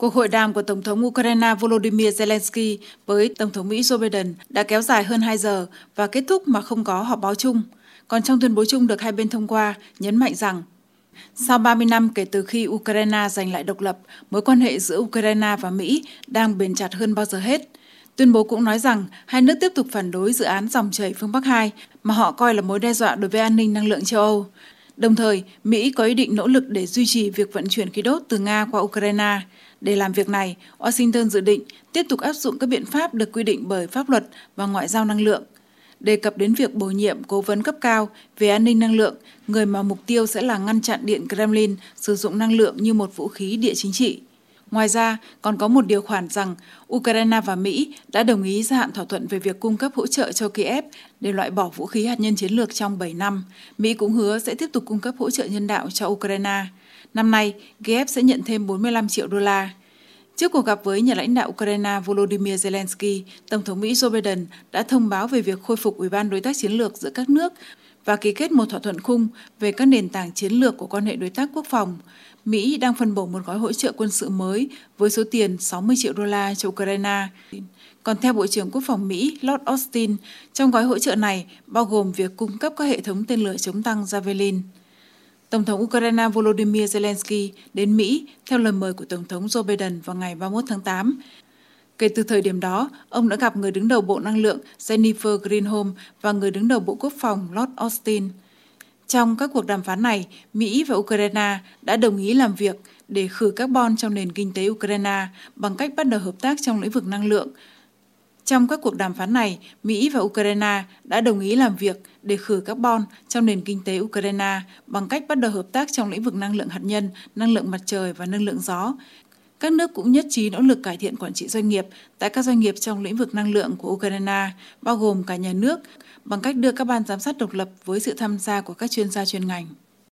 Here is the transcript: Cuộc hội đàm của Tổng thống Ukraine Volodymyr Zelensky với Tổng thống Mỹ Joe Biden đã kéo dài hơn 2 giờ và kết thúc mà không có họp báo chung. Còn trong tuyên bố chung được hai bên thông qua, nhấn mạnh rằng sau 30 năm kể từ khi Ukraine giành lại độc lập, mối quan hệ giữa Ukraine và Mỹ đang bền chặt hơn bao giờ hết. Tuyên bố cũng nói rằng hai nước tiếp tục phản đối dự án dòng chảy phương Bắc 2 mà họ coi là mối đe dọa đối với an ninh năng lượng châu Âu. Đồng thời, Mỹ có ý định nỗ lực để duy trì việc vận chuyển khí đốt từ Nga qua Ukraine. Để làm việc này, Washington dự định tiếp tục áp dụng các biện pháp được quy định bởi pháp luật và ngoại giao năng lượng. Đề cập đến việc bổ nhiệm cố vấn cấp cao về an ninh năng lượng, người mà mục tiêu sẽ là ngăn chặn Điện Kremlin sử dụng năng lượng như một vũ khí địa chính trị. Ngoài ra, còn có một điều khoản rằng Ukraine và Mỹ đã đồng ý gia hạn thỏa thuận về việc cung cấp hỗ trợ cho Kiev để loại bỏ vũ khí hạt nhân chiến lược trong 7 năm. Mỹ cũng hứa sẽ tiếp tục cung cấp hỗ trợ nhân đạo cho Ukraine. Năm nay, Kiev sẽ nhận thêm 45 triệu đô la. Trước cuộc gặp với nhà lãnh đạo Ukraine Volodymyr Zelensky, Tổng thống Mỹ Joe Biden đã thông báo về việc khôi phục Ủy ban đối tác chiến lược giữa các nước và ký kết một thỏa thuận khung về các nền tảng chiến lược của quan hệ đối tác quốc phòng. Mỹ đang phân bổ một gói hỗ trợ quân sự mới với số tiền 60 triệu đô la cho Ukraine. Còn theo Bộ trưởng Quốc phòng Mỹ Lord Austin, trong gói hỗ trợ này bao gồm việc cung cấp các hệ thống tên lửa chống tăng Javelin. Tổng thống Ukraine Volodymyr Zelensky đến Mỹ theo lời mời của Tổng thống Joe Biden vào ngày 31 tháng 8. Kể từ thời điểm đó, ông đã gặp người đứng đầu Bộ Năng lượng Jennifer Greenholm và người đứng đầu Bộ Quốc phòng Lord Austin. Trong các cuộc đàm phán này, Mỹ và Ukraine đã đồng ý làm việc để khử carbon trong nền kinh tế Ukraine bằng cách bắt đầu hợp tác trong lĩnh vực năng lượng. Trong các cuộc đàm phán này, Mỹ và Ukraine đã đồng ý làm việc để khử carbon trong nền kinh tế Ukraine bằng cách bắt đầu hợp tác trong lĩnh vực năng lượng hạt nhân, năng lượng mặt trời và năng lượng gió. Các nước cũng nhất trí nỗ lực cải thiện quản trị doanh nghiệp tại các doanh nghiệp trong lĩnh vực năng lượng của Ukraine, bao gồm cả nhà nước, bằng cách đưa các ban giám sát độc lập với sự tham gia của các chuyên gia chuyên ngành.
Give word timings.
Cuộc 0.00 0.14
hội 0.14 0.28
đàm 0.28 0.52
của 0.52 0.62
Tổng 0.62 0.82
thống 0.82 1.06
Ukraine 1.06 1.54
Volodymyr 1.54 2.22
Zelensky 2.22 2.76
với 3.06 3.34
Tổng 3.38 3.50
thống 3.50 3.68
Mỹ 3.68 3.80
Joe 3.80 3.98
Biden 3.98 4.34
đã 4.48 4.62
kéo 4.62 4.82
dài 4.82 5.04
hơn 5.04 5.20
2 5.20 5.38
giờ 5.38 5.66
và 5.96 6.06
kết 6.06 6.24
thúc 6.28 6.48
mà 6.48 6.60
không 6.60 6.84
có 6.84 7.02
họp 7.02 7.20
báo 7.20 7.34
chung. 7.34 7.62
Còn 8.08 8.22
trong 8.22 8.40
tuyên 8.40 8.54
bố 8.54 8.64
chung 8.64 8.86
được 8.86 9.00
hai 9.00 9.12
bên 9.12 9.28
thông 9.28 9.46
qua, 9.46 9.74
nhấn 9.98 10.16
mạnh 10.16 10.34
rằng 10.34 10.62
sau 11.34 11.58
30 11.58 11.86
năm 11.86 12.08
kể 12.14 12.24
từ 12.24 12.42
khi 12.42 12.66
Ukraine 12.68 13.28
giành 13.30 13.52
lại 13.52 13.64
độc 13.64 13.80
lập, 13.80 13.98
mối 14.30 14.42
quan 14.42 14.60
hệ 14.60 14.78
giữa 14.78 14.98
Ukraine 14.98 15.56
và 15.60 15.70
Mỹ 15.70 16.04
đang 16.26 16.58
bền 16.58 16.74
chặt 16.74 16.94
hơn 16.94 17.14
bao 17.14 17.24
giờ 17.24 17.38
hết. 17.38 17.68
Tuyên 18.16 18.32
bố 18.32 18.44
cũng 18.44 18.64
nói 18.64 18.78
rằng 18.78 19.04
hai 19.26 19.42
nước 19.42 19.54
tiếp 19.60 19.72
tục 19.74 19.86
phản 19.92 20.10
đối 20.10 20.32
dự 20.32 20.44
án 20.44 20.68
dòng 20.68 20.90
chảy 20.92 21.14
phương 21.14 21.32
Bắc 21.32 21.44
2 21.44 21.70
mà 22.02 22.14
họ 22.14 22.32
coi 22.32 22.54
là 22.54 22.62
mối 22.62 22.78
đe 22.78 22.92
dọa 22.92 23.14
đối 23.14 23.28
với 23.28 23.40
an 23.40 23.56
ninh 23.56 23.72
năng 23.72 23.88
lượng 23.88 24.04
châu 24.04 24.20
Âu. 24.20 24.46
Đồng 25.00 25.16
thời, 25.16 25.42
Mỹ 25.64 25.90
có 25.90 26.04
ý 26.04 26.14
định 26.14 26.34
nỗ 26.34 26.46
lực 26.46 26.68
để 26.68 26.86
duy 26.86 27.06
trì 27.06 27.30
việc 27.30 27.52
vận 27.52 27.68
chuyển 27.68 27.90
khí 27.90 28.02
đốt 28.02 28.22
từ 28.28 28.38
Nga 28.38 28.66
qua 28.72 28.80
Ukraine. 28.80 29.40
Để 29.80 29.96
làm 29.96 30.12
việc 30.12 30.28
này, 30.28 30.56
Washington 30.78 31.28
dự 31.28 31.40
định 31.40 31.62
tiếp 31.92 32.02
tục 32.08 32.20
áp 32.20 32.32
dụng 32.32 32.58
các 32.58 32.66
biện 32.66 32.84
pháp 32.84 33.14
được 33.14 33.32
quy 33.32 33.42
định 33.42 33.68
bởi 33.68 33.86
pháp 33.86 34.10
luật 34.10 34.24
và 34.56 34.66
ngoại 34.66 34.88
giao 34.88 35.04
năng 35.04 35.20
lượng. 35.20 35.42
Đề 36.00 36.16
cập 36.16 36.36
đến 36.36 36.54
việc 36.54 36.74
bổ 36.74 36.86
nhiệm 36.86 37.24
cố 37.24 37.40
vấn 37.40 37.62
cấp 37.62 37.74
cao 37.80 38.08
về 38.38 38.48
an 38.48 38.64
ninh 38.64 38.78
năng 38.78 38.96
lượng, 38.96 39.14
người 39.46 39.66
mà 39.66 39.82
mục 39.82 39.98
tiêu 40.06 40.26
sẽ 40.26 40.42
là 40.42 40.58
ngăn 40.58 40.80
chặn 40.80 41.00
Điện 41.02 41.28
Kremlin 41.28 41.76
sử 41.96 42.16
dụng 42.16 42.38
năng 42.38 42.52
lượng 42.52 42.76
như 42.76 42.94
một 42.94 43.16
vũ 43.16 43.28
khí 43.28 43.56
địa 43.56 43.74
chính 43.74 43.92
trị. 43.92 44.20
Ngoài 44.70 44.88
ra, 44.88 45.16
còn 45.42 45.56
có 45.56 45.68
một 45.68 45.86
điều 45.86 46.02
khoản 46.02 46.28
rằng 46.28 46.54
Ukraine 46.92 47.40
và 47.40 47.54
Mỹ 47.54 47.94
đã 48.08 48.22
đồng 48.22 48.42
ý 48.42 48.62
gia 48.62 48.76
hạn 48.76 48.92
thỏa 48.92 49.04
thuận 49.04 49.26
về 49.26 49.38
việc 49.38 49.60
cung 49.60 49.76
cấp 49.76 49.92
hỗ 49.94 50.06
trợ 50.06 50.32
cho 50.32 50.48
Kiev 50.48 50.84
để 51.20 51.32
loại 51.32 51.50
bỏ 51.50 51.68
vũ 51.68 51.86
khí 51.86 52.06
hạt 52.06 52.20
nhân 52.20 52.36
chiến 52.36 52.52
lược 52.52 52.74
trong 52.74 52.98
7 52.98 53.14
năm. 53.14 53.44
Mỹ 53.78 53.94
cũng 53.94 54.12
hứa 54.12 54.38
sẽ 54.38 54.54
tiếp 54.54 54.70
tục 54.72 54.84
cung 54.86 55.00
cấp 55.00 55.14
hỗ 55.18 55.30
trợ 55.30 55.44
nhân 55.44 55.66
đạo 55.66 55.90
cho 55.90 56.06
Ukraine. 56.06 56.64
Năm 57.14 57.30
nay, 57.30 57.54
Kiev 57.84 58.08
sẽ 58.08 58.22
nhận 58.22 58.42
thêm 58.42 58.66
45 58.66 59.08
triệu 59.08 59.26
đô 59.26 59.38
la. 59.38 59.70
Trước 60.36 60.52
cuộc 60.52 60.66
gặp 60.66 60.80
với 60.84 61.02
nhà 61.02 61.14
lãnh 61.14 61.34
đạo 61.34 61.48
Ukraine 61.48 62.00
Volodymyr 62.04 62.66
Zelensky, 62.66 63.22
Tổng 63.48 63.62
thống 63.62 63.80
Mỹ 63.80 63.92
Joe 63.92 64.10
Biden 64.10 64.46
đã 64.72 64.82
thông 64.82 65.08
báo 65.08 65.26
về 65.26 65.40
việc 65.40 65.62
khôi 65.62 65.76
phục 65.76 65.98
Ủy 65.98 66.08
ban 66.08 66.30
đối 66.30 66.40
tác 66.40 66.56
chiến 66.56 66.72
lược 66.72 66.96
giữa 66.96 67.10
các 67.10 67.30
nước 67.30 67.52
và 68.04 68.16
ký 68.16 68.32
kết 68.32 68.52
một 68.52 68.64
thỏa 68.70 68.80
thuận 68.80 69.00
khung 69.00 69.28
về 69.60 69.72
các 69.72 69.84
nền 69.86 70.08
tảng 70.08 70.32
chiến 70.32 70.52
lược 70.52 70.76
của 70.76 70.86
quan 70.86 71.06
hệ 71.06 71.16
đối 71.16 71.30
tác 71.30 71.50
quốc 71.54 71.66
phòng. 71.68 71.98
Mỹ 72.44 72.76
đang 72.76 72.94
phân 72.94 73.14
bổ 73.14 73.26
một 73.26 73.46
gói 73.46 73.58
hỗ 73.58 73.72
trợ 73.72 73.92
quân 73.92 74.10
sự 74.10 74.28
mới 74.28 74.68
với 74.98 75.10
số 75.10 75.22
tiền 75.30 75.58
60 75.58 75.96
triệu 75.98 76.12
đô 76.12 76.24
la 76.24 76.54
cho 76.54 76.68
Ukraine. 76.68 77.28
Còn 78.02 78.16
theo 78.16 78.32
Bộ 78.32 78.46
trưởng 78.46 78.70
Quốc 78.70 78.82
phòng 78.86 79.08
Mỹ 79.08 79.38
Lord 79.40 79.64
Austin, 79.64 80.16
trong 80.52 80.70
gói 80.70 80.84
hỗ 80.84 80.98
trợ 80.98 81.16
này 81.16 81.46
bao 81.66 81.84
gồm 81.84 82.12
việc 82.12 82.36
cung 82.36 82.58
cấp 82.58 82.72
các 82.76 82.84
hệ 82.84 83.00
thống 83.00 83.24
tên 83.24 83.40
lửa 83.40 83.56
chống 83.56 83.82
tăng 83.82 84.04
Javelin. 84.04 84.60
Tổng 85.50 85.64
thống 85.64 85.82
Ukraine 85.82 86.28
Volodymyr 86.28 86.96
Zelensky 86.96 87.48
đến 87.74 87.96
Mỹ 87.96 88.26
theo 88.46 88.58
lời 88.58 88.72
mời 88.72 88.92
của 88.92 89.04
Tổng 89.04 89.24
thống 89.24 89.46
Joe 89.46 89.62
Biden 89.62 90.00
vào 90.00 90.16
ngày 90.16 90.34
31 90.34 90.64
tháng 90.68 90.80
8. 90.80 91.20
Kể 92.00 92.08
từ 92.08 92.22
thời 92.22 92.42
điểm 92.42 92.60
đó, 92.60 92.90
ông 93.08 93.28
đã 93.28 93.36
gặp 93.36 93.56
người 93.56 93.70
đứng 93.70 93.88
đầu 93.88 94.00
Bộ 94.00 94.18
Năng 94.18 94.36
lượng 94.36 94.58
Jennifer 94.78 95.38
Greenholm 95.38 95.92
và 96.20 96.32
người 96.32 96.50
đứng 96.50 96.68
đầu 96.68 96.80
Bộ 96.80 96.94
Quốc 96.94 97.12
phòng 97.18 97.48
Lord 97.52 97.72
Austin. 97.76 98.28
Trong 99.06 99.36
các 99.36 99.50
cuộc 99.52 99.66
đàm 99.66 99.82
phán 99.82 100.02
này, 100.02 100.26
Mỹ 100.54 100.84
và 100.88 100.96
Ukraine 100.96 101.58
đã 101.82 101.96
đồng 101.96 102.16
ý 102.16 102.34
làm 102.34 102.54
việc 102.54 102.80
để 103.08 103.28
khử 103.28 103.50
carbon 103.50 103.96
trong 103.96 104.14
nền 104.14 104.32
kinh 104.32 104.52
tế 104.52 104.68
Ukraine 104.68 105.26
bằng 105.56 105.76
cách 105.76 105.92
bắt 105.96 106.06
đầu 106.06 106.20
hợp 106.20 106.34
tác 106.40 106.58
trong 106.62 106.82
lĩnh 106.82 106.90
vực 106.90 107.06
năng 107.06 107.26
lượng. 107.26 107.48
Trong 108.44 108.68
các 108.68 108.80
cuộc 108.82 108.96
đàm 108.96 109.14
phán 109.14 109.32
này, 109.32 109.58
Mỹ 109.82 110.10
và 110.14 110.20
Ukraine 110.20 110.84
đã 111.04 111.20
đồng 111.20 111.40
ý 111.40 111.56
làm 111.56 111.76
việc 111.76 112.02
để 112.22 112.36
khử 112.36 112.60
carbon 112.60 113.04
trong 113.28 113.46
nền 113.46 113.60
kinh 113.60 113.80
tế 113.84 114.00
Ukraine 114.00 114.60
bằng 114.86 115.08
cách 115.08 115.24
bắt 115.28 115.38
đầu 115.38 115.50
hợp 115.50 115.66
tác 115.72 115.88
trong 115.92 116.10
lĩnh 116.10 116.22
vực 116.22 116.34
năng 116.34 116.56
lượng 116.56 116.68
hạt 116.68 116.82
nhân, 116.82 117.10
năng 117.36 117.54
lượng 117.54 117.70
mặt 117.70 117.80
trời 117.86 118.12
và 118.12 118.26
năng 118.26 118.42
lượng 118.42 118.58
gió. 118.58 118.94
Các 119.60 119.72
nước 119.72 119.94
cũng 119.94 120.12
nhất 120.12 120.26
trí 120.30 120.50
nỗ 120.50 120.60
lực 120.60 120.78
cải 120.82 120.96
thiện 120.96 121.16
quản 121.16 121.32
trị 121.32 121.48
doanh 121.48 121.68
nghiệp 121.68 121.86
tại 122.18 122.30
các 122.30 122.42
doanh 122.42 122.60
nghiệp 122.60 122.74
trong 122.80 123.02
lĩnh 123.02 123.16
vực 123.16 123.34
năng 123.34 123.52
lượng 123.52 123.76
của 123.78 123.92
Ukraine, 123.92 124.50
bao 124.82 124.96
gồm 124.96 125.24
cả 125.24 125.36
nhà 125.36 125.52
nước, 125.52 125.80
bằng 126.24 126.40
cách 126.40 126.56
đưa 126.56 126.72
các 126.72 126.84
ban 126.84 127.04
giám 127.04 127.20
sát 127.20 127.38
độc 127.38 127.52
lập 127.52 127.68
với 127.84 128.00
sự 128.00 128.14
tham 128.14 128.38
gia 128.38 128.60
của 128.60 128.74
các 128.74 128.90
chuyên 128.90 129.10
gia 129.10 129.24
chuyên 129.24 129.46
ngành. 129.46 129.66